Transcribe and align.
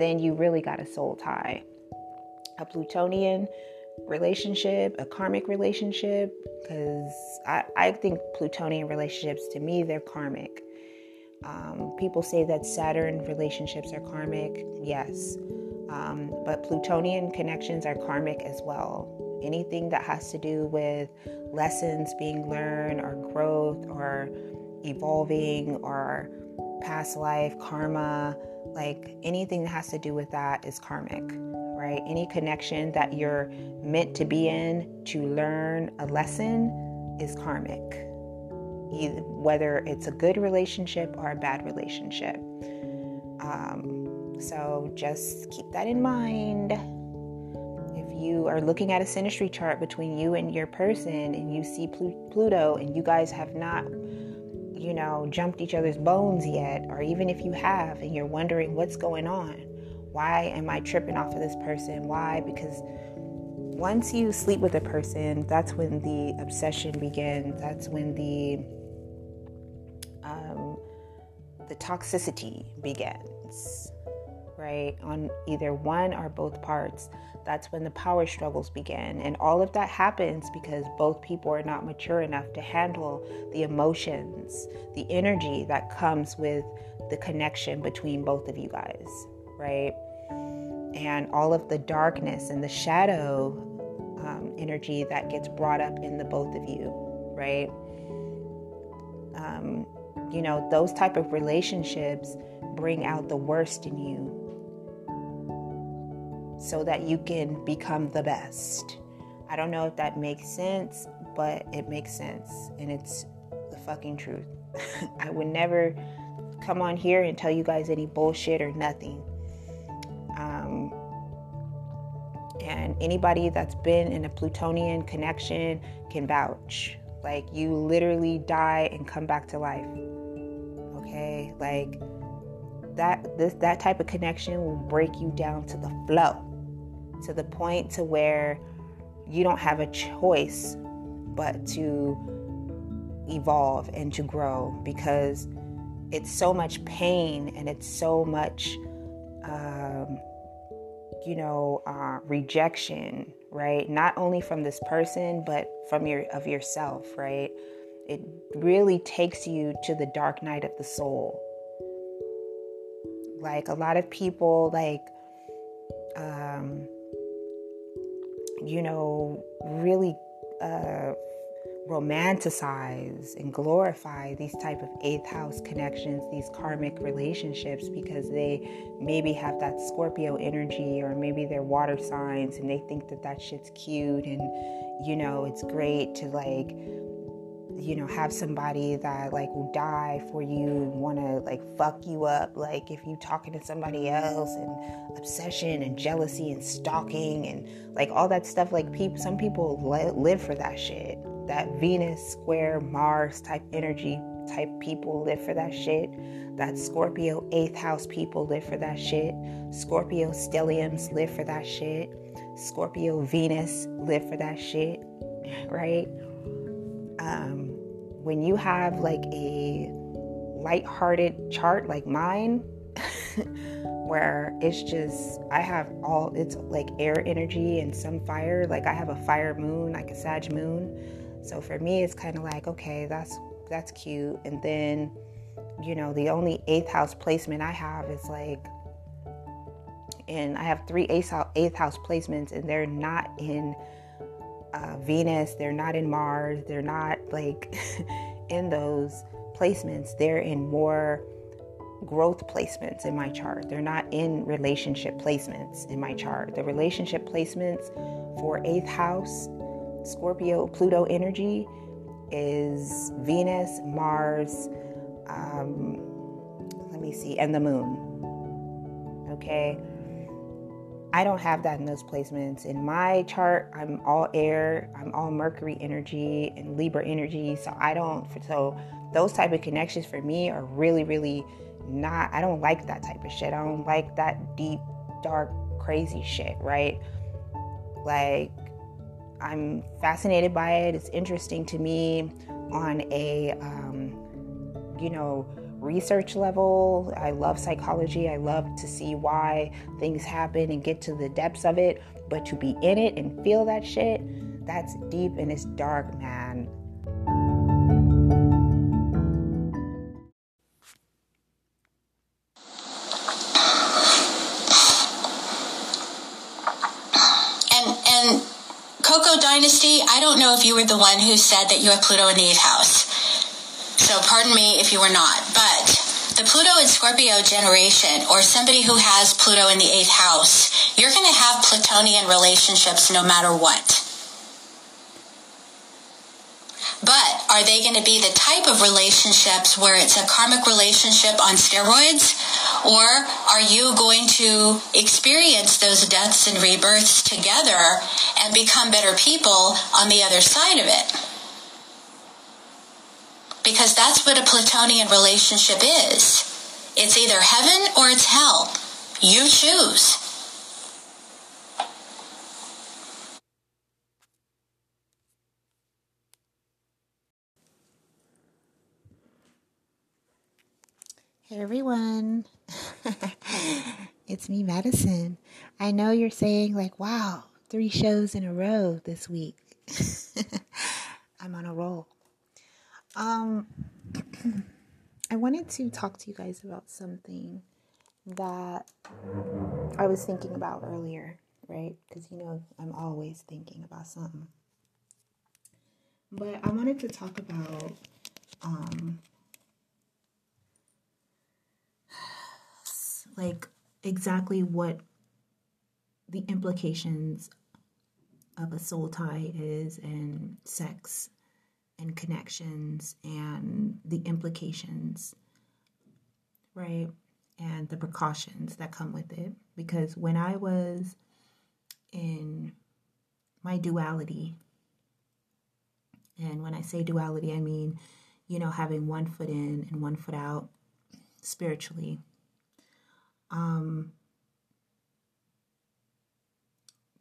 then 0.00 0.18
you 0.18 0.34
really 0.34 0.62
got 0.62 0.80
a 0.80 0.86
soul 0.86 1.16
tie. 1.16 1.62
A 2.58 2.64
Plutonian 2.64 3.46
relationship, 4.06 4.96
a 4.98 5.04
karmic 5.04 5.48
relationship, 5.48 6.32
because 6.62 7.12
I, 7.46 7.64
I 7.76 7.92
think 7.92 8.18
Plutonian 8.36 8.88
relationships 8.88 9.48
to 9.52 9.60
me, 9.60 9.82
they're 9.82 10.00
karmic. 10.00 10.62
Um, 11.44 11.94
people 11.98 12.22
say 12.22 12.44
that 12.44 12.66
Saturn 12.66 13.24
relationships 13.26 13.92
are 13.92 14.00
karmic, 14.00 14.64
yes. 14.82 15.36
Um, 15.88 16.30
but 16.44 16.62
Plutonian 16.62 17.30
connections 17.32 17.86
are 17.86 17.94
karmic 17.94 18.40
as 18.42 18.60
well. 18.64 19.40
Anything 19.42 19.88
that 19.88 20.02
has 20.02 20.30
to 20.32 20.38
do 20.38 20.66
with 20.66 21.08
lessons 21.52 22.14
being 22.18 22.48
learned, 22.48 23.00
or 23.00 23.14
growth, 23.32 23.86
or 23.88 24.28
evolving, 24.84 25.76
or 25.76 26.30
past 26.80 27.16
life, 27.16 27.58
karma, 27.58 28.36
like 28.66 29.16
anything 29.22 29.64
that 29.64 29.70
has 29.70 29.88
to 29.88 29.98
do 29.98 30.14
with 30.14 30.30
that 30.30 30.64
is 30.64 30.78
karmic, 30.78 31.24
right? 31.76 32.02
Any 32.06 32.26
connection 32.26 32.92
that 32.92 33.12
you're 33.12 33.50
meant 33.82 34.14
to 34.16 34.24
be 34.24 34.48
in 34.48 35.04
to 35.06 35.22
learn 35.22 35.90
a 35.98 36.06
lesson 36.06 37.16
is 37.20 37.34
karmic, 37.36 38.06
Either, 38.92 39.22
whether 39.22 39.78
it's 39.86 40.06
a 40.06 40.10
good 40.10 40.36
relationship 40.36 41.14
or 41.16 41.30
a 41.30 41.36
bad 41.36 41.64
relationship. 41.64 42.36
Um, 43.40 44.36
so 44.40 44.90
just 44.94 45.50
keep 45.50 45.70
that 45.72 45.86
in 45.86 46.02
mind. 46.02 46.72
If 46.72 48.22
you 48.22 48.46
are 48.48 48.60
looking 48.60 48.92
at 48.92 49.00
a 49.00 49.04
synastry 49.04 49.50
chart 49.50 49.80
between 49.80 50.18
you 50.18 50.34
and 50.34 50.52
your 50.54 50.66
person 50.66 51.34
and 51.34 51.54
you 51.54 51.62
see 51.62 51.86
Pluto 51.86 52.76
and 52.76 52.94
you 52.94 53.02
guys 53.02 53.30
have 53.30 53.54
not 53.54 53.84
you 54.80 54.94
know, 54.94 55.26
jumped 55.28 55.60
each 55.60 55.74
other's 55.74 55.98
bones 55.98 56.46
yet, 56.46 56.86
or 56.88 57.02
even 57.02 57.28
if 57.28 57.44
you 57.44 57.52
have 57.52 57.98
and 57.98 58.14
you're 58.14 58.26
wondering 58.26 58.74
what's 58.74 58.96
going 58.96 59.26
on, 59.26 59.52
why 60.12 60.44
am 60.44 60.70
I 60.70 60.80
tripping 60.80 61.16
off 61.16 61.34
of 61.34 61.40
this 61.40 61.54
person? 61.56 62.04
Why? 62.04 62.40
Because 62.40 62.80
once 63.80 64.14
you 64.14 64.32
sleep 64.32 64.60
with 64.60 64.74
a 64.74 64.80
person, 64.80 65.46
that's 65.46 65.74
when 65.74 66.00
the 66.00 66.42
obsession 66.42 66.98
begins. 66.98 67.60
That's 67.60 67.88
when 67.88 68.14
the 68.14 68.64
um, 70.26 70.78
the 71.68 71.76
toxicity 71.76 72.64
begins, 72.82 73.92
right? 74.56 74.96
On 75.02 75.30
either 75.46 75.74
one 75.74 76.14
or 76.14 76.28
both 76.28 76.60
parts 76.62 77.10
that's 77.50 77.72
when 77.72 77.82
the 77.82 77.90
power 77.90 78.28
struggles 78.28 78.70
begin. 78.70 79.20
And 79.20 79.36
all 79.40 79.60
of 79.60 79.72
that 79.72 79.88
happens 79.88 80.48
because 80.50 80.84
both 80.96 81.20
people 81.20 81.52
are 81.52 81.64
not 81.64 81.84
mature 81.84 82.22
enough 82.22 82.52
to 82.52 82.60
handle 82.60 83.26
the 83.52 83.64
emotions, 83.64 84.68
the 84.94 85.04
energy 85.10 85.64
that 85.66 85.90
comes 85.90 86.38
with 86.38 86.64
the 87.10 87.16
connection 87.16 87.82
between 87.82 88.22
both 88.22 88.46
of 88.46 88.56
you 88.56 88.68
guys, 88.68 89.08
right? 89.58 89.92
And 90.94 91.28
all 91.32 91.52
of 91.52 91.68
the 91.68 91.78
darkness 91.78 92.50
and 92.50 92.62
the 92.62 92.68
shadow 92.68 93.48
um, 94.24 94.54
energy 94.56 95.04
that 95.10 95.28
gets 95.28 95.48
brought 95.48 95.80
up 95.80 95.98
in 96.04 96.18
the 96.18 96.24
both 96.24 96.54
of 96.54 96.62
you, 96.68 96.92
right? 97.36 97.68
Um, 99.34 99.88
you 100.30 100.40
know, 100.40 100.68
those 100.70 100.92
type 100.92 101.16
of 101.16 101.32
relationships 101.32 102.36
bring 102.76 103.04
out 103.04 103.28
the 103.28 103.36
worst 103.36 103.86
in 103.86 103.98
you 103.98 104.39
so 106.60 106.84
that 106.84 107.02
you 107.02 107.18
can 107.18 107.64
become 107.64 108.10
the 108.10 108.22
best. 108.22 108.98
I 109.48 109.56
don't 109.56 109.70
know 109.70 109.86
if 109.86 109.96
that 109.96 110.18
makes 110.18 110.46
sense, 110.46 111.08
but 111.34 111.66
it 111.72 111.88
makes 111.88 112.12
sense 112.12 112.70
and 112.78 112.90
it's 112.90 113.24
the 113.70 113.78
fucking 113.78 114.18
truth. 114.18 114.44
I 115.18 115.30
would 115.30 115.46
never 115.46 115.94
come 116.62 116.82
on 116.82 116.96
here 116.96 117.22
and 117.22 117.36
tell 117.36 117.50
you 117.50 117.64
guys 117.64 117.88
any 117.88 118.06
bullshit 118.06 118.60
or 118.60 118.72
nothing. 118.72 119.22
Um, 120.36 120.92
and 122.60 122.94
anybody 123.00 123.48
that's 123.48 123.74
been 123.76 124.12
in 124.12 124.26
a 124.26 124.28
Plutonian 124.28 125.02
connection 125.04 125.80
can 126.10 126.26
vouch. 126.26 126.98
Like 127.24 127.46
you 127.52 127.74
literally 127.74 128.38
die 128.38 128.90
and 128.92 129.08
come 129.08 129.24
back 129.24 129.48
to 129.48 129.58
life. 129.58 129.86
Okay? 130.98 131.54
Like 131.58 131.98
that 132.96 133.38
this 133.38 133.54
that 133.54 133.80
type 133.80 133.98
of 134.00 134.06
connection 134.06 134.62
will 134.62 134.76
break 134.76 135.20
you 135.20 135.32
down 135.34 135.64
to 135.64 135.76
the 135.76 135.88
flow 136.06 136.49
to 137.24 137.34
the 137.34 137.44
point 137.44 137.90
to 137.92 138.04
where 138.04 138.58
you 139.28 139.44
don't 139.44 139.58
have 139.58 139.80
a 139.80 139.86
choice 139.86 140.76
but 141.36 141.66
to 141.68 142.16
evolve 143.28 143.88
and 143.94 144.12
to 144.12 144.22
grow 144.22 144.78
because 144.84 145.46
it's 146.10 146.30
so 146.30 146.52
much 146.52 146.84
pain 146.84 147.54
and 147.56 147.68
it's 147.68 147.86
so 147.86 148.24
much 148.24 148.76
um, 149.44 150.18
you 151.24 151.36
know 151.36 151.82
uh, 151.86 152.18
rejection 152.24 153.32
right? 153.52 153.90
Not 153.90 154.16
only 154.16 154.40
from 154.40 154.62
this 154.62 154.80
person 154.86 155.42
but 155.44 155.68
from 155.88 156.06
your 156.06 156.24
of 156.32 156.46
yourself 156.46 157.06
right? 157.16 157.50
It 158.08 158.20
really 158.56 158.98
takes 159.00 159.46
you 159.46 159.74
to 159.84 159.94
the 159.94 160.10
dark 160.14 160.42
night 160.42 160.64
of 160.64 160.72
the 160.78 160.84
soul. 160.84 161.40
Like 163.40 163.68
a 163.68 163.74
lot 163.74 163.96
of 163.96 164.10
people 164.10 164.70
like 164.72 165.00
um, 166.16 166.88
you 168.64 168.82
know, 168.82 169.42
really 169.64 170.16
uh, 170.60 171.12
romanticize 171.88 173.34
and 173.36 173.52
glorify 173.52 174.34
these 174.34 174.54
type 174.62 174.80
of 174.82 174.88
eighth 175.02 175.26
house 175.26 175.60
connections 175.62 176.22
these 176.30 176.48
karmic 176.54 176.96
relationships 177.00 177.88
because 177.88 178.30
they 178.30 178.60
maybe 179.00 179.32
have 179.32 179.58
that 179.58 179.80
scorpio 179.80 180.36
energy 180.36 181.02
or 181.02 181.16
maybe 181.16 181.46
they're 181.46 181.62
water 181.62 181.98
signs 181.98 182.58
and 182.58 182.70
they 182.70 182.80
think 182.88 183.08
that 183.08 183.22
that 183.22 183.40
shit's 183.40 183.70
cute 183.70 184.24
and 184.24 184.40
you 185.04 185.16
know 185.16 185.46
it's 185.46 185.62
great 185.64 186.14
to 186.14 186.26
like 186.26 186.76
you 187.82 187.96
know 187.96 188.06
have 188.06 188.32
somebody 188.32 188.96
that 188.96 189.32
like 189.32 189.48
will 189.50 189.70
die 189.72 190.22
for 190.30 190.42
you 190.42 190.66
and 190.66 190.92
want 190.92 191.18
to 191.18 191.38
like 191.38 191.60
fuck 191.76 192.06
you 192.06 192.24
up 192.24 192.56
like 192.56 192.90
if 192.90 193.00
you 193.06 193.16
talking 193.20 193.52
to 193.52 193.64
somebody 193.64 194.08
else 194.08 194.54
and 194.54 195.18
obsession 195.18 195.82
and 195.82 195.98
jealousy 195.98 196.52
and 196.52 196.62
stalking 196.62 197.46
and 197.46 197.66
like 197.94 198.10
all 198.12 198.28
that 198.28 198.46
stuff 198.46 198.72
like 198.72 198.90
people 198.92 199.18
some 199.18 199.36
people 199.36 199.80
li- 199.88 200.12
live 200.14 200.40
for 200.40 200.54
that 200.54 200.78
shit. 200.78 201.18
That 201.46 201.68
venus 201.80 202.32
square 202.32 202.80
mars 202.80 203.40
type 203.40 203.62
energy 203.72 204.20
type 204.48 204.68
people 204.80 205.24
live 205.24 205.44
for 205.44 205.54
that 205.54 205.74
shit. 205.74 206.10
That 206.56 206.78
scorpio 206.78 207.48
eighth 207.52 207.76
house 207.76 208.06
people 208.06 208.46
live 208.46 208.64
for 208.64 208.76
that 208.76 208.98
shit. 208.98 209.34
Scorpio 209.70 210.30
stelliums 210.30 211.12
live 211.12 211.34
for 211.34 211.44
that 211.44 211.66
shit. 211.66 212.10
Scorpio 212.56 213.22
venus 213.22 213.86
live 213.98 214.28
for 214.28 214.36
that 214.36 214.58
shit 214.60 215.00
right? 215.68 216.08
Um, 217.18 217.69
when 218.22 218.42
you 218.42 218.56
have 218.56 219.00
like 219.00 219.22
a 219.32 219.88
light-hearted 220.56 221.50
chart 221.50 221.88
like 221.88 222.06
mine, 222.06 222.58
where 224.06 224.52
it's 224.60 224.82
just 224.82 225.40
I 225.50 225.60
have 225.60 225.88
all 226.02 226.32
it's 226.34 226.56
like 226.56 226.88
air 226.98 227.22
energy 227.26 227.80
and 227.80 227.94
some 227.94 228.24
fire. 228.26 228.66
Like 228.66 228.86
I 228.86 228.92
have 228.92 229.08
a 229.08 229.16
fire 229.24 229.54
moon, 229.54 229.92
like 229.92 230.10
a 230.10 230.16
Sag 230.16 230.52
moon. 230.52 231.42
So 231.42 231.60
for 231.60 231.78
me, 231.78 232.02
it's 232.02 232.14
kind 232.14 232.36
of 232.36 232.44
like 232.44 232.66
okay, 232.66 233.06
that's 233.06 233.38
that's 233.70 233.92
cute. 233.92 234.38
And 234.44 234.62
then, 234.62 235.12
you 235.82 235.94
know, 235.94 236.12
the 236.12 236.28
only 236.28 236.60
eighth 236.66 236.88
house 236.88 237.14
placement 237.14 237.62
I 237.62 237.70
have 237.70 238.10
is 238.10 238.24
like, 238.28 238.66
and 240.28 240.58
I 240.58 240.64
have 240.64 240.82
three 240.86 241.04
eighth 241.04 241.30
house, 241.30 241.48
eighth 241.54 241.76
house 241.76 241.96
placements, 241.98 242.52
and 242.52 242.68
they're 242.68 242.86
not 242.86 243.30
in 243.38 243.74
uh, 244.74 244.96
Venus, 244.98 245.54
they're 245.54 245.72
not 245.72 245.96
in 245.96 246.08
Mars, 246.08 246.62
they're 246.66 246.82
not 246.82 247.18
like 247.32 247.74
in 248.48 248.70
those 248.70 249.24
placements, 249.56 250.16
they're 250.18 250.38
in 250.38 250.68
more 250.68 251.22
growth 252.06 252.46
placements 252.46 253.04
in 253.04 253.14
my 253.14 253.28
chart. 253.28 253.68
They're 253.68 253.80
not 253.80 254.06
in 254.12 254.44
relationship 254.46 255.18
placements 255.18 255.88
in 255.90 256.00
my 256.00 256.14
chart. 256.14 256.54
The 256.54 256.64
relationship 256.64 257.28
placements 257.28 257.94
for 258.40 258.62
eighth 258.64 258.88
house, 258.88 259.48
Scorpio, 260.04 260.66
Pluto 260.66 261.04
energy 261.04 261.66
is 262.32 263.12
Venus, 263.18 263.80
Mars, 263.84 264.68
um, 265.26 265.98
let 266.90 267.00
me 267.00 267.12
see, 267.12 267.38
and 267.38 267.54
the 267.54 267.60
moon. 267.60 269.28
Okay. 269.30 269.78
I 271.12 271.24
don't 271.24 271.40
have 271.40 271.62
that 271.64 271.80
in 271.80 271.86
those 271.86 272.02
placements. 272.02 272.64
In 272.64 272.84
my 272.84 273.24
chart, 273.24 273.70
I'm 273.74 274.00
all 274.04 274.28
air, 274.32 274.88
I'm 274.96 275.12
all 275.12 275.30
Mercury 275.30 275.76
energy 275.80 276.52
and 276.56 276.76
Libra 276.76 277.04
energy. 277.04 277.56
So 277.56 277.76
I 277.80 277.94
don't, 277.94 278.26
so 278.46 278.78
those 279.12 279.32
type 279.32 279.52
of 279.52 279.60
connections 279.60 280.06
for 280.06 280.22
me 280.22 280.50
are 280.50 280.64
really, 280.64 281.02
really 281.02 281.44
not, 281.88 282.32
I 282.32 282.40
don't 282.40 282.60
like 282.60 282.86
that 282.86 283.02
type 283.02 283.24
of 283.24 283.32
shit. 283.32 283.52
I 283.52 283.64
don't 283.64 283.84
like 283.84 284.14
that 284.16 284.56
deep, 284.56 284.78
dark, 285.22 285.50
crazy 285.80 286.22
shit, 286.22 286.56
right? 286.60 287.00
Like, 288.04 288.52
I'm 289.40 289.82
fascinated 290.00 290.54
by 290.54 290.72
it. 290.72 290.94
It's 290.94 291.08
interesting 291.08 291.64
to 291.66 291.78
me 291.78 292.30
on 292.70 293.02
a, 293.10 293.52
um, 293.60 294.14
you 295.00 295.10
know, 295.10 295.46
research 295.80 296.36
level. 296.36 297.12
I 297.16 297.30
love 297.30 297.58
psychology. 297.58 298.28
I 298.28 298.36
love 298.36 298.66
to 298.76 298.86
see 298.86 299.14
why 299.14 299.72
things 299.98 300.24
happen 300.24 300.70
and 300.70 300.84
get 300.84 301.00
to 301.02 301.14
the 301.14 301.28
depths 301.28 301.64
of 301.64 301.78
it. 301.78 302.02
But 302.28 302.44
to 302.46 302.56
be 302.56 302.76
in 302.82 302.98
it 302.98 303.16
and 303.16 303.42
feel 303.42 303.64
that 303.64 303.84
shit, 303.84 304.20
that's 304.66 304.94
deep 305.08 305.32
and 305.38 305.50
it's 305.50 305.64
dark, 305.64 306.16
man. 306.20 306.68
And 317.72 317.96
and 318.06 318.42
Coco 319.02 319.40
Dynasty, 319.40 320.00
I 320.08 320.20
don't 320.20 320.38
know 320.38 320.54
if 320.56 320.64
you 320.64 320.76
were 320.76 320.84
the 320.84 320.98
one 320.98 321.18
who 321.18 321.36
said 321.36 321.64
that 321.68 321.80
you 321.80 321.90
have 321.90 322.02
Pluto 322.02 322.28
in 322.28 322.36
the 322.36 322.42
eighth 322.42 322.58
house. 322.58 323.39
So 324.10 324.18
pardon 324.26 324.52
me 324.52 324.74
if 324.80 324.92
you 324.92 324.98
were 324.98 325.14
not, 325.14 325.38
but 325.54 325.86
the 326.34 326.42
Pluto 326.42 326.82
and 326.82 326.88
Scorpio 326.90 327.46
generation, 327.46 328.26
or 328.26 328.42
somebody 328.42 328.82
who 328.82 328.98
has 328.98 329.38
Pluto 329.38 329.70
in 329.70 329.78
the 329.78 329.86
eighth 329.86 330.10
house, 330.10 330.98
you're 330.98 331.14
going 331.14 331.30
to 331.30 331.38
have 331.38 331.62
Plutonian 331.62 332.26
relationships 332.26 333.14
no 333.14 333.22
matter 333.22 333.54
what. 333.54 334.02
But 337.06 337.54
are 337.54 337.62
they 337.62 337.86
going 337.86 337.94
to 337.94 338.02
be 338.02 338.18
the 338.18 338.34
type 338.34 338.66
of 338.66 338.82
relationships 338.82 339.78
where 339.78 339.94
it's 339.94 340.18
a 340.18 340.26
karmic 340.26 340.66
relationship 340.66 341.38
on 341.38 341.54
steroids? 341.54 342.34
Or 342.82 343.06
are 343.06 343.62
you 343.62 343.94
going 343.94 344.26
to 344.42 344.82
experience 344.90 345.78
those 345.78 346.02
deaths 346.10 346.50
and 346.50 346.58
rebirths 346.58 347.22
together 347.22 348.02
and 348.42 348.50
become 348.52 348.90
better 348.90 349.14
people 349.14 349.78
on 349.94 350.10
the 350.10 350.26
other 350.26 350.42
side 350.42 350.82
of 350.82 350.90
it? 350.90 351.29
Because 353.70 353.94
that's 353.94 354.26
what 354.26 354.36
a 354.36 354.42
Plutonian 354.42 355.08
relationship 355.08 355.78
is. 355.82 356.42
It's 356.96 357.16
either 357.16 357.40
heaven 357.40 357.88
or 357.96 358.08
it's 358.08 358.24
hell. 358.24 358.72
You 359.20 359.48
choose. 359.48 360.26
Hey 371.42 371.60
everyone, 371.60 372.46
it's 374.28 374.48
me, 374.48 374.62
Madison. 374.62 375.36
I 375.80 375.90
know 375.90 376.12
you're 376.12 376.30
saying, 376.30 376.74
like, 376.74 376.98
wow, 377.00 377.44
three 377.68 377.88
shows 377.88 378.36
in 378.36 378.44
a 378.44 378.52
row 378.52 379.00
this 379.04 379.28
week. 379.28 379.56
I'm 381.40 381.54
on 381.56 381.64
a 381.64 381.74
roll. 381.74 382.06
Um, 383.16 383.66
I 385.30 385.36
wanted 385.36 385.68
to 385.70 385.90
talk 385.90 386.18
to 386.18 386.30
you 386.30 386.36
guys 386.36 386.62
about 386.64 386.90
something 386.90 387.62
that 388.26 388.86
I 389.98 390.06
was 390.06 390.24
thinking 390.24 390.54
about 390.54 390.84
earlier, 390.84 391.38
right? 391.68 391.94
Because 392.08 392.28
you 392.30 392.38
know, 392.38 392.62
I'm 392.78 392.92
always 392.92 393.44
thinking 393.48 393.84
about 393.84 394.06
something. 394.06 394.46
But 396.32 396.60
I 396.62 396.70
wanted 396.70 397.00
to 397.00 397.08
talk 397.08 397.38
about 397.38 397.92
um, 398.62 399.18
like 403.36 403.68
exactly 404.04 404.62
what 404.62 405.00
the 406.28 406.44
implications 406.48 407.50
of 408.56 408.72
a 408.72 408.78
soul 408.78 409.08
tie 409.08 409.50
is 409.54 409.98
and 409.98 410.56
sex 410.64 411.30
and 412.00 412.16
connections 412.16 413.16
and 413.22 413.98
the 414.04 414.22
implications, 414.24 415.34
right? 416.74 417.08
And 417.58 417.88
the 417.88 417.96
precautions 417.96 418.76
that 418.76 418.90
come 418.90 419.12
with 419.12 419.32
it. 419.32 419.52
Because 419.76 420.16
when 420.16 420.36
I 420.36 420.56
was 420.56 421.16
in 422.12 422.72
my 423.62 423.76
duality, 423.76 424.56
and 426.38 426.62
when 426.62 426.74
I 426.74 426.80
say 426.80 427.02
duality, 427.02 427.52
I 427.52 427.60
mean, 427.60 427.98
you 428.48 428.58
know, 428.58 428.70
having 428.70 429.06
one 429.06 429.26
foot 429.26 429.48
in 429.48 429.86
and 429.90 430.00
one 430.00 430.16
foot 430.16 430.34
out 430.34 430.70
spiritually. 431.42 432.18
Um, 433.50 434.12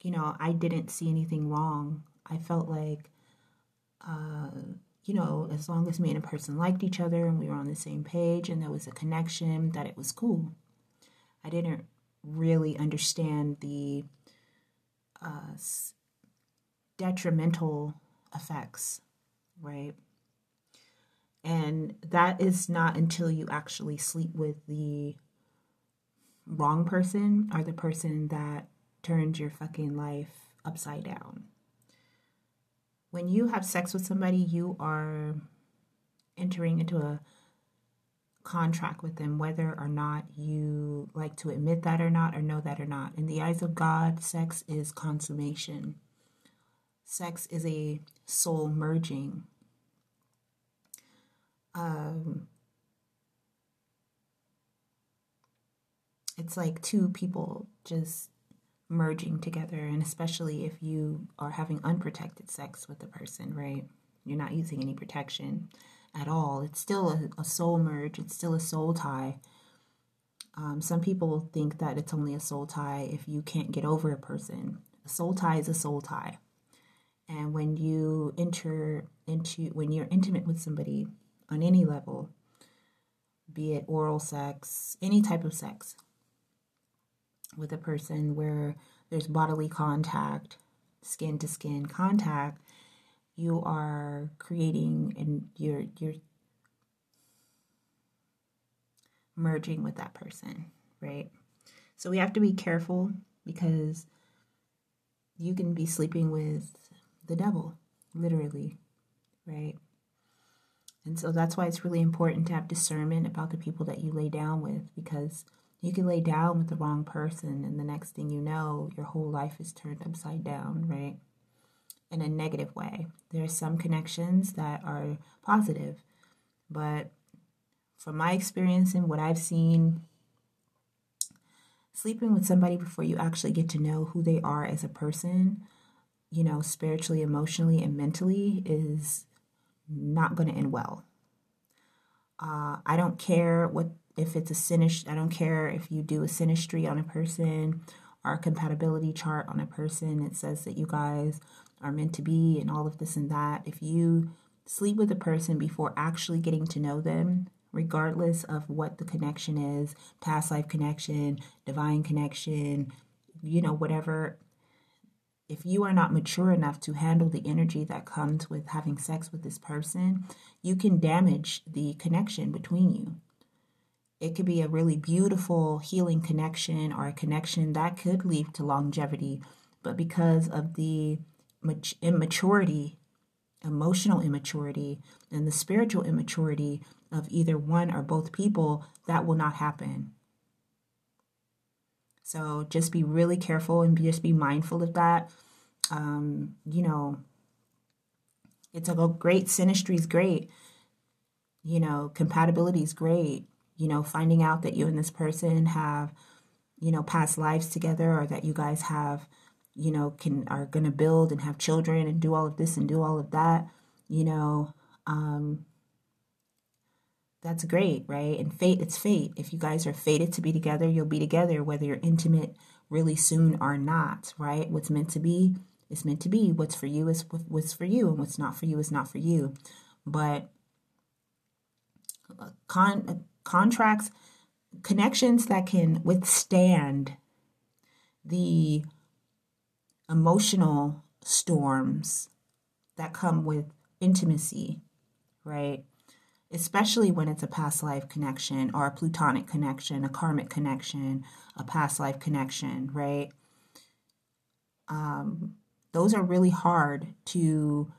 you 0.02 0.12
know, 0.12 0.36
I 0.40 0.54
didn't 0.54 0.90
see 0.90 1.10
anything 1.10 1.50
wrong. 1.50 2.04
I 2.26 2.38
felt 2.38 2.70
like 2.70 3.10
uh, 4.08 4.50
you 5.06 5.14
know, 5.14 5.50
as 5.52 5.68
long 5.68 5.88
as 5.88 6.00
me 6.00 6.10
and 6.10 6.18
a 6.18 6.28
person 6.28 6.58
liked 6.58 6.84
each 6.84 7.00
other 7.00 7.26
and 7.26 7.40
we 7.40 7.48
were 7.48 7.56
on 7.56 7.68
the 7.68 7.76
same 7.76 8.04
page 8.04 8.50
and 8.50 8.62
there 8.62 8.70
was 8.70 8.88
a 8.88 8.92
connection, 8.92 9.72
that 9.72 9.88
it 9.88 9.98
was 9.98 10.12
cool. 10.12 10.54
I 11.44 11.50
didn't 11.50 11.86
really 12.24 12.78
understand 12.78 13.58
the 13.62 14.04
uh, 15.22 15.56
detrimental 16.98 17.96
effects, 18.36 19.02
right? 19.62 19.94
And 21.44 21.96
that 22.08 22.42
is 22.42 22.70
not 22.70 22.98
until 22.98 23.32
you 23.32 23.48
actually 23.50 23.98
sleep 23.98 24.36
with 24.36 24.66
the 24.68 25.16
wrong 26.46 26.84
person 26.84 27.50
or 27.54 27.64
the 27.64 27.74
person 27.74 28.28
that 28.28 28.68
turned 29.02 29.40
your 29.40 29.50
fucking 29.50 29.96
life 29.96 30.52
upside 30.66 31.06
down 31.06 31.46
when 33.12 33.28
you 33.28 33.48
have 33.48 33.66
sex 33.66 33.94
with 33.94 34.06
somebody, 34.06 34.38
you 34.38 34.76
are 34.80 35.36
entering 36.38 36.80
into 36.80 36.98
a 36.98 37.20
contract 38.44 39.04
with 39.04 39.18
them, 39.18 39.38
whether 39.38 39.76
or 39.78 39.88
not 39.88 40.26
you 40.36 41.10
like 41.14 41.36
to 41.38 41.50
admit 41.50 41.84
that 41.84 42.02
or 42.02 42.10
not, 42.10 42.36
or 42.36 42.42
know 42.42 42.62
that 42.62 42.80
or 42.80 42.86
not. 42.86 43.14
In 43.18 43.26
the 43.26 43.42
eyes 43.42 43.62
of 43.62 43.76
God, 43.76 44.24
sex 44.24 44.64
is 44.68 44.92
consummation. 44.92 45.96
Sex 47.04 47.48
is 47.48 47.66
a 47.66 48.02
soul 48.26 48.70
merging. 48.70 49.44
Um, 51.76 52.48
it's 56.38 56.58
like 56.58 56.82
two 56.82 57.10
people 57.10 57.68
just 57.84 58.30
merging 58.90 59.40
together 59.40 59.78
and 59.78 60.02
especially 60.02 60.66
if 60.66 60.74
you 60.82 61.28
are 61.38 61.52
having 61.52 61.80
unprotected 61.84 62.50
sex 62.50 62.90
with 62.90 63.00
the 63.00 63.08
person 63.08 63.54
right? 63.54 63.86
You're 64.26 64.38
not 64.38 64.54
using 64.54 64.82
any 64.82 64.94
protection 64.94 65.70
at 66.20 66.28
all. 66.28 66.62
It's 66.62 66.80
still 66.80 67.10
a, 67.10 67.42
a 67.42 67.44
soul 67.44 67.78
merge. 67.78 68.20
It's 68.20 68.36
still 68.36 68.54
a 68.54 68.60
soul 68.60 68.94
tie. 68.94 69.38
Um, 70.58 70.82
some 70.82 71.00
people 71.00 71.50
think 71.54 71.80
that 71.80 71.98
it's 71.98 72.14
only 72.14 72.34
a 72.34 72.40
soul 72.40 72.66
tie 72.66 73.10
if 73.12 73.28
you 73.28 73.42
can't 73.42 73.72
get 73.72 73.86
over 73.86 74.12
a 74.12 74.18
person. 74.18 74.80
A 75.06 75.10
soul 75.10 75.34
tie 75.34 75.58
is 75.58 75.70
a 75.70 75.74
soul 75.74 76.02
tie. 76.02 76.38
And 77.28 77.54
when 77.54 77.78
you 77.78 78.34
enter 78.38 79.06
into 79.28 79.68
when 79.68 79.92
you're 79.92 80.08
intimate 80.10 80.48
with 80.48 80.60
somebody 80.60 81.08
on 81.50 81.62
any 81.62 81.86
level 81.86 82.30
be 83.52 83.74
it 83.74 83.86
oral 83.88 84.20
sex 84.20 84.98
any 85.02 85.22
type 85.22 85.44
of 85.44 85.54
sex 85.54 85.96
with 87.58 87.72
a 87.72 87.78
person 87.78 88.36
where 88.36 88.76
there's 89.10 89.28
bodily 89.28 89.68
contact, 89.68 90.58
skin 91.02 91.40
to 91.40 91.48
skin 91.48 91.86
contact, 91.86 92.62
you 93.36 93.62
are 93.64 94.30
creating 94.38 95.16
and 95.18 95.48
you're 95.56 95.86
you're 96.00 96.16
merging 99.36 99.84
with 99.84 99.96
that 99.96 100.14
person, 100.14 100.66
right? 101.02 101.30
So 101.96 102.10
we 102.10 102.18
have 102.18 102.34
to 102.34 102.40
be 102.40 102.54
careful 102.54 103.12
because 103.46 104.06
you 105.38 105.54
can 105.54 105.74
be 105.74 105.86
sleeping 105.86 106.32
with 106.32 106.76
the 107.28 107.36
devil, 107.36 107.74
literally, 108.14 108.78
right? 109.46 109.76
And 111.06 111.18
so 111.18 111.32
that's 111.32 111.56
why 111.56 111.66
it's 111.66 111.86
really 111.86 112.02
important 112.02 112.48
to 112.48 112.54
have 112.54 112.68
discernment 112.68 113.26
about 113.26 113.50
the 113.50 113.58
people 113.58 113.86
that 113.86 114.02
you 114.02 114.12
lay 114.12 114.30
down 114.30 114.62
with 114.62 114.94
because 114.96 115.46
you 115.82 115.94
can 115.94 116.06
lay 116.06 116.22
down 116.22 116.58
with 116.58 116.68
the 116.68 116.76
wrong 116.76 117.04
person, 117.04 117.64
and 117.64 117.80
the 117.80 117.84
next 117.84 118.12
thing 118.12 118.30
you 118.30 118.42
know, 118.42 118.90
your 118.98 119.06
whole 119.06 119.30
life 119.30 119.56
is 119.60 119.72
turned 119.72 120.02
upside 120.06 120.44
down, 120.44 120.86
right? 120.88 121.18
In 122.12 122.22
a 122.22 122.28
negative 122.28 122.76
way. 122.76 123.08
There 123.32 123.44
are 123.44 123.48
some 123.48 123.78
connections 123.78 124.54
that 124.54 124.82
are 124.84 125.18
positive, 125.42 126.04
but 126.70 127.12
from 127.98 128.18
my 128.18 128.34
experience 128.34 128.94
and 128.94 129.08
what 129.08 129.20
I've 129.20 129.38
seen, 129.38 130.02
sleeping 131.94 132.34
with 132.34 132.46
somebody 132.46 132.78
before 132.78 133.04
you 133.04 133.18
actually 133.18 133.52
get 133.52 133.70
to 133.70 133.82
know 133.82 134.06
who 134.06 134.22
they 134.22 134.42
are 134.42 134.66
as 134.66 134.84
a 134.84 134.90
person, 134.90 135.62
you 136.32 136.44
know, 136.44 136.62
spiritually, 136.62 137.22
emotionally, 137.22 137.84
and 137.84 137.96
mentally 137.96 138.64
is 138.66 139.26
not 139.90 140.36
going 140.36 140.50
to 140.50 140.56
end 140.56 140.72
well. 140.72 141.04
Uh, 142.40 142.78
I 142.86 142.96
don't 142.96 143.20
care 143.20 143.68
what 143.68 143.88
if 144.20 144.36
it's 144.36 144.52
a 144.52 144.54
synastry, 144.54 145.08
I 145.10 145.16
don't 145.16 145.30
care 145.30 145.70
if 145.70 145.90
you 145.90 146.04
do 146.04 146.24
a 146.24 146.28
synastry 146.28 146.90
on 146.90 147.00
a 147.00 147.04
person 147.04 147.82
or 148.26 148.34
a 148.34 148.38
compatibility 148.38 149.14
chart 149.14 149.48
on 149.48 149.62
a 149.62 149.66
person. 149.66 150.22
It 150.22 150.36
says 150.36 150.66
that 150.66 150.78
you 150.78 150.86
guys 150.86 151.40
are 151.82 151.94
meant 151.94 152.14
to 152.16 152.22
be 152.22 152.60
and 152.60 152.70
all 152.70 152.86
of 152.86 152.98
this 152.98 153.16
and 153.16 153.32
that. 153.32 153.62
If 153.66 153.82
you 153.82 154.32
sleep 154.66 154.98
with 154.98 155.10
a 155.10 155.16
person 155.16 155.58
before 155.58 155.94
actually 155.96 156.40
getting 156.40 156.68
to 156.68 156.80
know 156.80 157.00
them 157.00 157.48
regardless 157.72 158.44
of 158.44 158.70
what 158.70 158.98
the 158.98 159.06
connection 159.06 159.58
is 159.58 159.96
past 160.20 160.52
life 160.52 160.68
connection, 160.68 161.40
divine 161.66 162.04
connection, 162.04 162.92
you 163.42 163.62
know, 163.62 163.74
whatever. 163.74 164.38
If 165.48 165.66
you 165.66 165.84
are 165.84 165.94
not 165.94 166.14
mature 166.14 166.52
enough 166.52 166.80
to 166.82 166.94
handle 166.94 167.30
the 167.30 167.44
energy 167.46 167.86
that 167.86 168.06
comes 168.06 168.50
with 168.50 168.68
having 168.68 168.98
sex 168.98 169.32
with 169.32 169.44
this 169.44 169.58
person, 169.58 170.26
you 170.62 170.76
can 170.76 171.00
damage 171.00 171.62
the 171.66 171.94
connection 171.94 172.52
between 172.52 172.94
you. 172.94 173.16
It 174.20 174.36
could 174.36 174.46
be 174.46 174.62
a 174.62 174.68
really 174.68 174.98
beautiful 174.98 175.80
healing 175.80 176.22
connection 176.22 176.92
or 176.92 177.08
a 177.08 177.14
connection 177.14 177.74
that 177.74 177.98
could 177.98 178.26
lead 178.26 178.54
to 178.56 178.66
longevity, 178.66 179.42
but 179.82 179.96
because 179.96 180.50
of 180.50 180.76
the 180.76 181.20
immaturity, 182.02 182.98
emotional 183.64 184.22
immaturity, 184.22 185.00
and 185.32 185.48
the 185.48 185.52
spiritual 185.52 186.04
immaturity 186.04 186.82
of 187.12 187.28
either 187.30 187.58
one 187.58 187.94
or 187.94 188.02
both 188.02 188.32
people, 188.32 188.86
that 189.08 189.26
will 189.26 189.36
not 189.36 189.56
happen. 189.56 190.12
So 192.24 192.68
just 192.70 192.92
be 192.92 193.04
really 193.04 193.38
careful 193.38 193.82
and 193.82 193.98
just 193.98 194.22
be 194.22 194.34
mindful 194.34 194.84
of 194.84 194.94
that. 194.94 195.32
Um, 195.90 196.56
you 196.64 196.84
know, 196.84 197.18
it's 198.72 198.88
a 198.88 198.94
great 198.94 199.46
synastry 199.48 199.96
is 199.96 200.06
great. 200.06 200.52
You 201.64 201.80
know, 201.80 202.12
compatibility 202.14 202.84
is 202.84 202.94
great. 202.94 203.49
You 203.80 203.88
know, 203.88 204.04
finding 204.04 204.44
out 204.44 204.62
that 204.62 204.76
you 204.76 204.86
and 204.86 204.98
this 205.00 205.10
person 205.10 205.66
have, 205.66 206.14
you 206.80 206.92
know, 206.92 207.02
past 207.02 207.40
lives 207.40 207.70
together 207.70 208.12
or 208.12 208.28
that 208.28 208.44
you 208.44 208.54
guys 208.54 208.84
have 208.84 209.28
you 209.80 209.92
know, 209.92 210.12
can 210.12 210.46
are 210.50 210.66
going 210.66 210.84
to 210.84 210.92
build 210.92 211.32
and 211.32 211.42
have 211.42 211.58
children 211.58 212.06
and 212.06 212.20
do 212.20 212.34
all 212.34 212.46
of 212.46 212.58
this 212.58 212.76
and 212.76 212.88
do 212.88 213.02
all 213.02 213.18
of 213.18 213.32
that, 213.32 213.66
you 214.10 214.26
know, 214.26 214.74
um, 215.08 215.66
that's 217.42 217.64
great, 217.64 218.04
right? 218.08 218.38
And 218.38 218.54
fate, 218.54 218.82
it's 218.82 218.98
fate. 218.98 219.32
If 219.38 219.54
you 219.54 219.60
guys 219.60 219.88
are 219.88 219.94
fated 219.94 220.34
to 220.34 220.42
be 220.42 220.52
together, 220.52 220.88
you'll 220.88 221.06
be 221.06 221.20
together, 221.20 221.64
whether 221.64 221.86
you're 221.86 222.00
intimate 222.04 222.56
really 222.90 223.16
soon 223.16 223.58
or 223.62 223.78
not, 223.78 224.34
right? 224.38 224.70
What's 224.70 224.90
meant 224.90 225.10
to 225.12 225.20
be 225.20 225.56
is 225.90 226.04
meant 226.04 226.20
to 226.22 226.30
be. 226.30 226.52
What's 226.52 226.76
for 226.76 226.88
you 226.88 227.08
is 227.08 227.24
what's 227.48 227.72
for 227.72 227.86
you, 227.86 228.10
and 228.10 228.18
what's 228.18 228.38
not 228.38 228.58
for 228.58 228.66
you 228.66 228.78
is 228.80 228.92
not 228.92 229.10
for 229.10 229.20
you. 229.20 229.54
But 230.06 230.50
uh, 232.38 232.50
con- 232.68 233.24
contracts, 233.50 234.12
connections 234.84 235.48
that 235.48 235.66
can 235.66 236.04
withstand 236.04 237.18
the 238.24 238.84
emotional 240.08 241.04
storms 241.24 242.30
that 242.96 243.14
come 243.14 243.44
with 243.44 243.66
intimacy, 244.00 244.82
right? 245.44 245.84
Especially 246.52 247.12
when 247.12 247.28
it's 247.28 247.44
a 247.44 247.48
past 247.48 247.82
life 247.82 248.08
connection 248.08 248.70
or 248.74 248.86
a 248.86 248.92
plutonic 248.92 249.48
connection, 249.48 250.06
a 250.06 250.10
karmic 250.10 250.50
connection, 250.50 251.24
a 251.58 251.64
past 251.64 252.00
life 252.00 252.20
connection, 252.20 252.90
right? 252.94 253.30
Um, 254.88 255.56
those 255.92 256.14
are 256.14 256.24
really 256.24 256.50
hard 256.52 257.14
to 257.26 257.92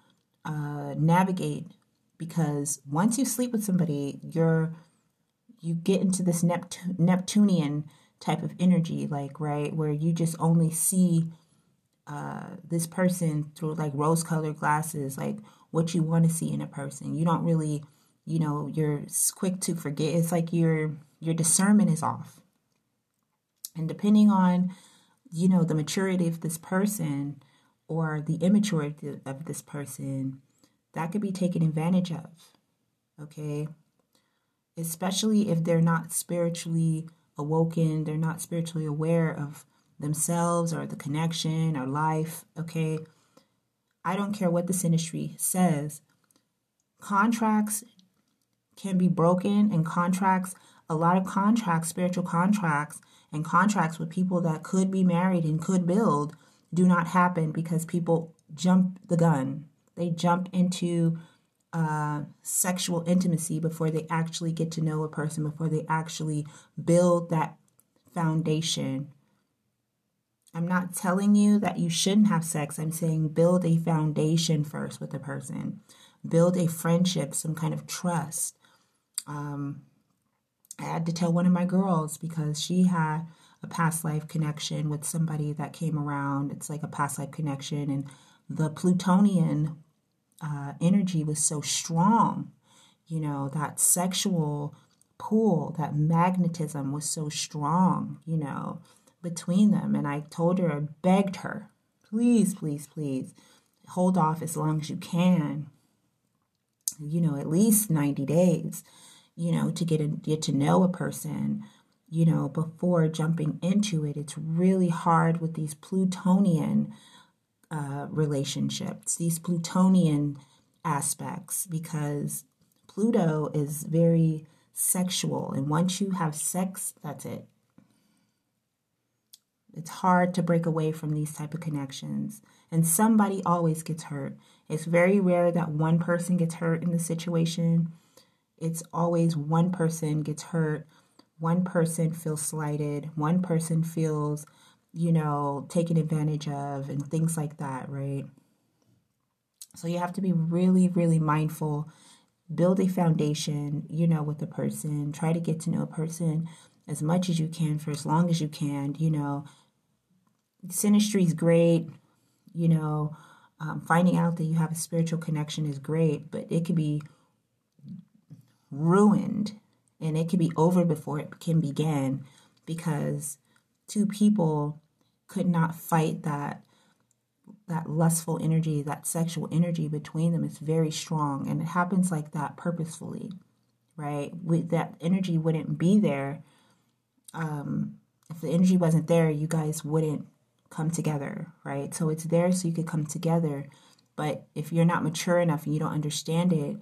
uh, 0.45 0.95
navigate 0.97 1.67
because 2.19 2.81
once 2.89 3.19
you 3.19 3.25
sleep 3.25 3.51
with 3.53 3.65
somebody, 3.65 4.21
you're 4.23 4.75
you 5.61 5.75
get 5.75 6.01
into 6.01 6.23
this 6.23 6.43
Nept- 6.43 6.99
Neptunian 6.99 7.85
type 8.19 8.43
of 8.43 8.53
energy, 8.59 9.07
like 9.07 9.41
right, 9.41 9.75
where 9.75 9.91
you 9.91 10.13
just 10.13 10.37
only 10.39 10.71
see 10.71 11.31
uh, 12.07 12.57
this 12.69 12.87
person 12.87 13.53
through 13.55 13.75
like 13.75 13.93
rose 13.95 14.23
colored 14.23 14.57
glasses, 14.57 15.17
like 15.17 15.39
what 15.71 15.95
you 15.95 16.03
want 16.03 16.25
to 16.25 16.31
see 16.31 16.53
in 16.53 16.61
a 16.61 16.67
person. 16.67 17.15
You 17.17 17.25
don't 17.25 17.45
really, 17.45 17.85
you 18.27 18.39
know, 18.39 18.71
you're 18.73 19.05
quick 19.37 19.61
to 19.61 19.75
forget. 19.75 20.15
It's 20.15 20.33
like 20.33 20.53
your 20.53 20.97
your 21.21 21.35
discernment 21.35 21.91
is 21.91 22.03
off. 22.03 22.41
And 23.77 23.87
depending 23.89 24.31
on, 24.31 24.75
you 25.31 25.49
know, 25.49 25.63
the 25.63 25.75
maturity 25.75 26.27
of 26.27 26.41
this 26.41 26.59
person 26.59 27.43
or 27.87 28.21
the 28.21 28.37
immaturity 28.37 29.21
of 29.25 29.45
this 29.45 29.63
person, 29.63 30.41
that 30.95 31.13
could 31.13 31.21
be 31.21 31.33
taken 31.33 31.63
advantage 31.63 32.11
of. 32.11 32.27
Okay. 33.23 33.69
Especially 34.81 35.51
if 35.51 35.65
they're 35.65 35.81
not 35.81 36.13
spiritually 36.13 37.09
awoken, 37.37 38.05
they're 38.05 38.17
not 38.17 38.41
spiritually 38.41 38.87
aware 38.87 39.31
of 39.31 39.65
themselves 39.99 40.73
or 40.73 40.87
the 40.87 40.97
connection 40.97 41.77
or 41.77 41.87
life, 41.87 42.45
okay? 42.59 42.99
I 44.05 44.17
don't 44.17 44.33
care 44.33 44.51
what 44.51 44.67
the 44.67 44.73
synastry 44.73 45.39
says. 45.41 46.01
Contracts 47.01 47.85
can 48.77 48.97
be 48.97 49.09
broken 49.09 49.73
and 49.73 49.85
contracts, 49.85 50.55
a 50.89 50.95
lot 50.95 51.17
of 51.17 51.27
contracts, 51.27 51.89
spiritual 51.89 52.25
contracts, 52.25 53.01
and 53.33 53.45
contracts 53.45 53.99
with 53.99 54.11
people 54.11 54.41
that 54.41 54.63
could 54.63 54.91
be 54.91 55.05
married 55.05 55.45
and 55.45 55.61
could 55.61 55.87
build 55.87 56.35
do 56.73 56.87
not 56.87 57.09
happen 57.09 57.53
because 57.53 57.85
people 57.85 58.35
jump 58.55 58.99
the 59.09 59.17
gun. 59.17 59.67
They 59.97 60.11
jump 60.11 60.49
into 60.53 61.19
uh, 61.73 62.23
sexual 62.43 63.05
intimacy 63.07 63.61
before 63.61 63.91
they 63.91 64.07
actually 64.11 64.53
get 64.53 64.71
to 64.73 64.81
know 64.81 65.03
a 65.03 65.09
person, 65.09 65.45
before 65.45 65.69
they 65.69 65.85
actually 65.89 66.47
build 66.83 67.31
that 67.31 67.57
foundation 68.13 69.09
I'm 70.53 70.67
not 70.67 70.95
telling 70.95 71.35
you 71.35 71.59
that 71.61 71.79
you 71.79 71.89
shouldn't 71.89 72.29
have 72.29 72.45
sex. 72.45 72.79
I'm 72.79 72.93
saying 72.93 73.29
build 73.29 73.65
a 73.65 73.77
foundation 73.77 74.65
first 74.65 75.01
with 75.01 75.15
a 75.15 75.19
person, 75.19 75.81
build 76.27 76.57
a 76.57 76.67
friendship, 76.67 77.35
some 77.35 77.55
kind 77.55 77.73
of 77.73 77.87
trust. 77.87 78.57
Um, 79.27 79.83
I 80.79 80.85
had 80.85 81.07
to 81.07 81.13
tell 81.13 81.33
one 81.33 81.47
of 81.47 81.53
my 81.53 81.65
girls 81.65 82.19
because 82.19 82.61
she 82.61 82.85
had 82.85 83.27
a 83.63 83.69
past 83.69 84.05
life 84.05 84.27
connection 84.27 84.89
with 84.89 85.05
somebody 85.05 85.53
that 85.53 85.73
came 85.73 85.99
around. 85.99 86.51
It's 86.51 86.71
like 86.71 86.83
a 86.83 86.89
past 86.89 87.19
life 87.19 87.31
connection, 87.31 87.91
and 87.91 88.07
the 88.49 88.71
Plutonian 88.71 89.77
uh, 90.41 90.75
energy 90.81 91.25
was 91.25 91.43
so 91.43 91.61
strong. 91.61 92.53
You 93.07 93.21
know, 93.21 93.51
that 93.55 93.81
sexual 93.81 94.75
pull, 95.19 95.75
that 95.79 95.97
magnetism 95.97 96.93
was 96.93 97.09
so 97.09 97.29
strong, 97.29 98.21
you 98.25 98.37
know 98.37 98.81
between 99.23 99.71
them. 99.71 99.95
And 99.95 100.07
I 100.07 100.21
told 100.31 100.59
her, 100.59 100.73
I 100.73 100.81
begged 101.03 101.37
her, 101.37 101.71
please, 102.09 102.55
please, 102.55 102.87
please 102.87 103.35
hold 103.89 104.17
off 104.17 104.43
as 104.43 104.57
long 104.57 104.81
as 104.81 104.91
you 104.91 104.97
can, 104.97 105.67
you 106.99 107.21
know, 107.21 107.37
at 107.37 107.49
least 107.49 107.91
90 107.91 108.25
days, 108.27 108.85
you 109.37 109.53
know, 109.53 109.71
to 109.71 109.85
get, 109.85 110.01
a, 110.01 110.07
get 110.07 110.43
to 110.43 110.53
know 110.53 110.83
a 110.83 110.89
person, 110.89 111.65
you 112.09 112.25
know, 112.25 112.49
before 112.49 113.09
jumping 113.09 113.59
into 113.63 114.05
it. 114.05 114.17
It's 114.17 114.39
really 114.39 114.89
hard 114.89 115.41
with 115.41 115.55
these 115.55 115.75
Plutonian 115.75 116.93
uh, 117.71 118.07
relationships, 118.11 119.17
these 119.17 119.39
Plutonian 119.39 120.39
aspects, 120.85 121.67
because 121.67 122.45
Pluto 122.89 123.51
is 123.55 123.85
very 123.85 124.47
sexual. 124.73 125.53
And 125.53 125.69
once 125.69 126.01
you 126.01 126.11
have 126.11 126.35
sex, 126.35 126.95
that's 127.03 127.25
it. 127.25 127.47
It's 129.73 129.91
hard 129.91 130.35
to 130.35 130.43
break 130.43 130.67
away 130.67 130.91
from 130.91 131.11
these 131.11 131.33
type 131.33 131.55
of 131.55 131.61
connections. 131.61 132.43
And 132.73 132.87
somebody 132.87 133.43
always 133.47 133.83
gets 133.83 134.05
hurt. 134.05 134.37
It's 134.69 134.85
very 134.85 135.21
rare 135.21 135.53
that 135.53 135.71
one 135.71 135.99
person 135.99 136.37
gets 136.37 136.55
hurt 136.55 136.83
in 136.83 136.91
the 136.91 136.99
situation. 136.99 137.93
It's 138.59 138.83
always 138.93 139.37
one 139.37 139.71
person 139.71 140.23
gets 140.23 140.43
hurt. 140.45 140.87
One 141.39 141.65
person 141.65 142.13
feels 142.13 142.43
slighted. 142.43 143.11
One 143.15 143.43
person 143.43 143.83
feels, 143.83 144.45
you 144.93 145.13
know, 145.13 145.67
taken 145.69 145.97
advantage 145.97 146.49
of 146.49 146.89
and 146.91 147.07
things 147.07 147.37
like 147.37 147.59
that, 147.59 147.89
right? 147.89 148.25
So 149.77 149.87
you 149.89 149.99
have 149.99 150.13
to 150.15 150.21
be 150.21 150.33
really, 150.33 150.89
really 150.89 151.19
mindful. 151.19 151.89
Build 152.53 152.81
a 152.81 152.89
foundation, 152.89 153.87
you 153.89 154.09
know, 154.09 154.23
with 154.23 154.43
a 154.43 154.47
person. 154.47 155.13
Try 155.13 155.33
to 155.33 155.41
get 155.41 155.61
to 155.61 155.71
know 155.71 155.83
a 155.83 155.87
person 155.87 156.49
as 156.89 157.03
much 157.03 157.29
as 157.29 157.39
you 157.39 157.47
can 157.47 157.79
for 157.79 157.93
as 157.93 158.05
long 158.05 158.29
as 158.29 158.41
you 158.41 158.49
can, 158.49 158.97
you 158.99 159.11
know, 159.11 159.45
synastry 160.67 161.25
is 161.25 161.35
great. 161.35 161.89
You 162.53 162.69
know, 162.69 163.17
um, 163.61 163.81
finding 163.81 164.17
out 164.17 164.37
that 164.37 164.45
you 164.45 164.55
have 164.55 164.73
a 164.73 164.77
spiritual 164.77 165.21
connection 165.21 165.67
is 165.67 165.79
great, 165.79 166.33
but 166.33 166.47
it 166.51 166.65
could 166.65 166.75
be 166.75 167.01
ruined 168.73 169.53
and 170.01 170.17
it 170.17 170.29
could 170.29 170.39
be 170.39 170.51
over 170.57 170.85
before 170.85 171.21
it 171.21 171.39
can 171.39 171.61
begin 171.61 172.25
because 172.67 173.39
two 173.91 174.07
people 174.07 174.81
could 175.27 175.47
not 175.47 175.75
fight 175.75 176.23
that 176.23 176.63
that 177.69 177.89
lustful 177.89 178.39
energy 178.43 178.83
that 178.83 179.07
sexual 179.07 179.49
energy 179.53 179.89
between 179.89 180.33
them 180.33 180.45
is 180.45 180.59
very 180.59 180.91
strong 180.91 181.49
and 181.49 181.61
it 181.61 181.67
happens 181.67 182.11
like 182.11 182.33
that 182.33 182.57
purposefully 182.57 183.31
right 183.97 184.33
with 184.43 184.71
that 184.71 184.95
energy 185.01 185.37
wouldn't 185.39 185.79
be 185.79 185.99
there 185.99 186.43
um 187.35 187.97
if 188.31 188.41
the 188.41 188.51
energy 188.51 188.77
wasn't 188.77 189.07
there 189.07 189.31
you 189.31 189.47
guys 189.47 189.85
wouldn't 189.85 190.27
come 190.71 190.91
together, 190.91 191.49
right? 191.65 191.93
So 191.95 192.09
it's 192.09 192.25
there 192.25 192.51
so 192.53 192.69
you 192.69 192.75
could 192.75 192.87
come 192.87 193.05
together. 193.05 193.69
But 194.17 194.47
if 194.55 194.73
you're 194.73 194.85
not 194.85 195.03
mature 195.03 195.39
enough 195.39 195.65
and 195.65 195.75
you 195.75 195.81
don't 195.81 195.93
understand 195.93 196.53
it, 196.53 196.77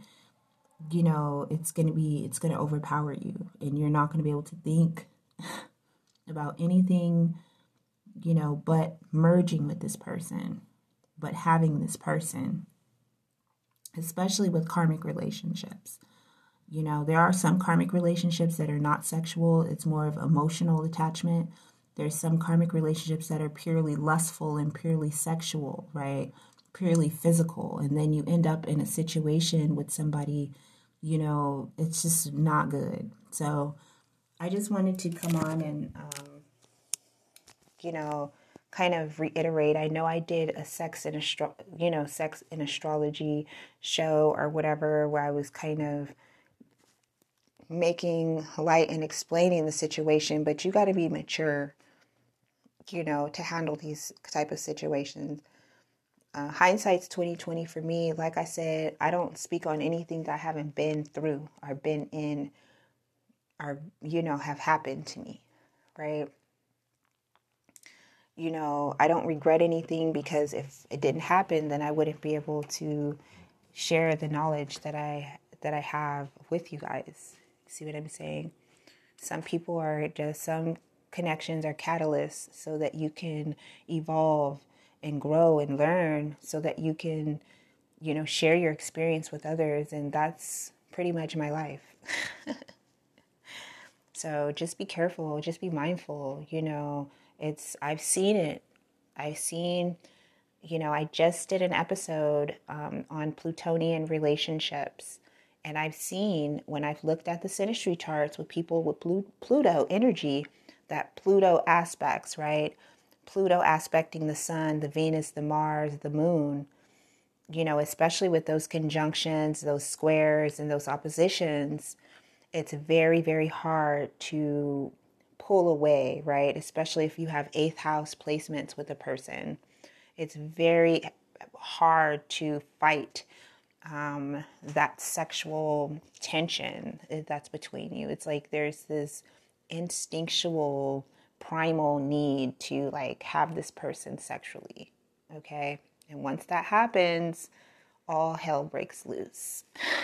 you 0.93 1.03
know, 1.03 1.47
it's 1.51 1.73
going 1.73 1.89
to 1.89 1.95
be, 1.95 2.25
it's 2.25 2.39
going 2.39 2.53
to 2.53 2.61
overpower 2.61 3.13
you 3.13 3.51
and 3.61 3.79
you're 3.79 3.91
not 3.91 4.13
going 4.13 4.19
to 4.19 4.25
be 4.25 4.31
able 4.31 4.43
to 4.43 4.57
think 4.57 5.07
about 6.31 6.61
anything, 6.61 7.35
you 8.23 8.35
know, 8.35 8.63
but 8.65 8.99
merging 9.13 9.67
with 9.67 9.81
this 9.81 9.97
person, 9.97 10.63
but 11.19 11.35
having 11.35 11.81
this 11.81 11.97
person, 11.97 12.67
especially 13.97 14.49
with 14.49 14.69
karmic 14.69 15.05
relationships. 15.05 15.99
You 16.69 16.83
know, 16.83 17.05
there 17.05 17.21
are 17.21 17.33
some 17.33 17.59
karmic 17.59 17.93
relationships 17.93 18.57
that 18.59 18.71
are 18.71 18.79
not 18.79 19.07
sexual, 19.07 19.63
it's 19.63 19.87
more 19.87 20.07
of 20.07 20.17
emotional 20.17 20.85
attachment. 20.85 21.49
There's 21.97 22.15
some 22.15 22.39
karmic 22.39 22.73
relationships 22.73 23.29
that 23.29 23.41
are 23.41 23.49
purely 23.49 23.97
lustful 23.97 24.57
and 24.57 24.73
purely 24.73 25.11
sexual, 25.11 25.89
right? 25.93 26.31
Purely 26.73 27.09
physical. 27.09 27.79
And 27.79 27.97
then 27.97 28.13
you 28.13 28.23
end 28.27 28.47
up 28.47 28.69
in 28.69 28.81
a 28.81 28.87
situation 28.87 29.75
with 29.75 29.91
somebody, 29.91 30.53
you 31.01 31.19
know, 31.19 31.73
it's 31.77 32.03
just 32.03 32.35
not 32.35 32.69
good. 32.69 33.11
So 33.31 33.75
I 34.41 34.49
just 34.49 34.71
wanted 34.71 34.99
to 35.01 35.11
come 35.11 35.37
on 35.37 35.61
and, 35.61 35.93
um, 35.97 36.43
you 37.81 37.93
know, 37.93 38.33
kind 38.71 38.95
of 38.95 39.19
reiterate. 39.19 39.77
I 39.77 39.89
know 39.89 40.07
I 40.07 40.21
did 40.21 40.51
a 40.51 40.65
sex 40.65 41.05
and 41.05 41.17
astro, 41.17 41.55
you 41.77 41.91
know, 41.91 42.07
sex 42.07 42.45
and 42.53 42.63
astrology 42.63 43.47
show 43.81 44.35
or 44.37 44.49
whatever 44.49 45.09
where 45.09 45.25
I 45.25 45.31
was 45.31 45.51
kind 45.51 45.83
of 45.83 46.13
making 47.69 48.47
light 48.57 48.91
and 48.91 49.03
explaining 49.03 49.67
the 49.67 49.73
situation, 49.73 50.45
but 50.45 50.65
you 50.65 50.73
got 50.73 50.87
to 50.87 50.95
be 50.95 51.09
mature, 51.09 51.75
you 52.91 53.05
know, 53.05 53.29
to 53.29 53.43
handle 53.43 53.77
these 53.77 54.13
type 54.23 54.53
of 54.53 54.59
situations. 54.59 55.41
Uh, 56.35 56.49
hindsight's 56.49 57.09
2020 57.09 57.65
for 57.65 57.81
me. 57.81 58.13
Like 58.13 58.37
I 58.37 58.45
said, 58.45 58.97
I 59.01 59.11
don't 59.11 59.37
speak 59.37 59.67
on 59.67 59.83
anything 59.83 60.23
that 60.25 60.35
I 60.35 60.37
haven't 60.37 60.75
been 60.75 61.05
through 61.05 61.49
or 61.63 61.75
been 61.75 62.07
in 62.13 62.51
or, 63.61 63.81
you 64.03 64.23
know, 64.23 64.37
have 64.37 64.59
happened 64.59 65.07
to 65.09 65.21
me, 65.21 65.43
right? 65.99 66.29
You 68.37 68.53
know, 68.53 68.95
I 69.01 69.09
don't 69.09 69.27
regret 69.27 69.63
anything 69.63 70.13
because 70.13 70.53
if 70.53 70.87
it 70.91 71.01
didn't 71.01 71.23
happen, 71.23 71.69
then 71.69 71.83
I 71.83 71.91
wouldn't 71.91 72.21
be 72.21 72.37
able 72.37 72.63
to 72.65 73.19
share 73.73 74.15
the 74.15 74.29
knowledge 74.29 74.81
that 74.81 74.95
I 74.95 75.39
that 75.61 75.75
I 75.75 75.81
have 75.81 76.29
with 76.51 76.73
you 76.73 76.79
guys. 76.79 77.35
See 77.67 77.85
what 77.85 77.97
I'm 77.97 78.09
saying? 78.09 78.53
Some 79.17 79.43
people 79.43 79.77
are 79.79 80.09
just, 80.09 80.43
some 80.43 80.77
connections 81.11 81.65
are 81.65 81.75
catalysts 81.75 82.51
so 82.53 82.79
that 82.79 82.95
you 82.95 83.11
can 83.11 83.57
evolve 83.91 84.61
and 85.03 85.21
grow 85.21 85.59
and 85.59 85.79
learn 85.79 86.37
so 86.41 86.61
that 86.61 86.79
you 86.79 86.95
can, 86.95 87.41
you 88.01 88.15
know, 88.15 88.25
share 88.25 88.55
your 88.55 88.73
experience 88.73 89.33
with 89.33 89.45
others. 89.45 89.93
And 89.93 90.13
that's 90.13 90.73
pretty 90.93 91.13
much 91.13 91.37
my 91.37 91.51
life. 91.51 91.83
so 94.19 94.53
just 94.53 94.79
be 94.79 94.85
careful, 94.85 95.41
just 95.41 95.61
be 95.61 95.71
mindful. 95.71 96.47
You 96.51 96.63
know, 96.63 97.11
it's, 97.39 97.77
I've 97.81 98.01
seen 98.01 98.37
it. 98.37 98.63
I've 99.17 99.39
seen, 99.39 99.97
you 100.63 100.79
know, 100.79 100.93
I 100.93 101.09
just 101.13 101.49
did 101.49 101.63
an 101.63 101.73
episode 101.73 102.57
um, 102.69 103.05
on 103.11 103.33
Plutonian 103.33 104.07
relationships 104.07 105.21
and 105.65 105.77
I've 105.77 105.95
seen 105.95 106.63
when 106.67 106.85
I've 106.85 107.05
looked 107.05 107.29
at 107.29 107.43
the 107.43 107.49
synastry 107.49 107.99
charts 107.99 108.39
with 108.39 108.49
people 108.49 108.83
with 108.83 109.01
Pluto 109.41 109.87
energy, 109.91 110.47
that 110.89 111.15
Pluto 111.17 111.63
aspects, 111.67 112.39
right? 112.39 112.75
Pluto 113.27 113.61
aspecting 113.63 114.27
the 114.27 114.35
sun, 114.35 114.81
the 114.81 114.89
Venus, 114.89 115.31
the 115.31 115.43
Mars, 115.43 115.99
the 115.99 116.11
moon, 116.11 116.67
you 117.51 117.65
know, 117.65 117.79
especially 117.79 118.29
with 118.31 118.47
those 118.47 118.67
conjunctions, 118.67 119.61
those 119.61 119.85
squares, 119.85 120.59
and 120.59 120.71
those 120.71 120.89
oppositions, 120.89 121.97
it's 122.53 122.73
very, 122.73 123.21
very 123.21 123.49
hard 123.49 124.19
to 124.21 124.93
pull 125.39 125.69
away, 125.69 126.23
right? 126.25 126.57
Especially 126.57 127.05
if 127.05 127.19
you 127.19 127.27
have 127.29 127.49
eighth 127.55 127.79
house 127.79 128.15
placements 128.15 128.77
with 128.77 128.91
a 128.91 128.95
person. 128.95 129.59
It's 130.17 130.35
very 130.35 131.03
hard 131.55 132.29
to 132.31 132.63
fight 132.81 133.25
um, 133.91 134.45
that 134.63 135.01
sexual 135.01 136.01
tension 136.21 137.01
that's 137.27 137.49
between 137.49 137.95
you. 137.95 138.09
It's 138.09 138.27
like 138.27 138.51
there's 138.51 138.83
this 138.85 139.23
instinctual, 139.71 141.07
primal 141.41 141.99
need 141.99 142.59
to 142.59 142.91
like 142.91 143.23
have 143.23 143.55
this 143.55 143.71
person 143.71 144.19
sexually. 144.19 144.93
Okay. 145.37 145.79
And 146.11 146.21
once 146.21 146.45
that 146.47 146.65
happens, 146.67 147.51
all 148.09 148.35
hell 148.35 148.65
breaks 148.65 149.07
loose. 149.07 149.65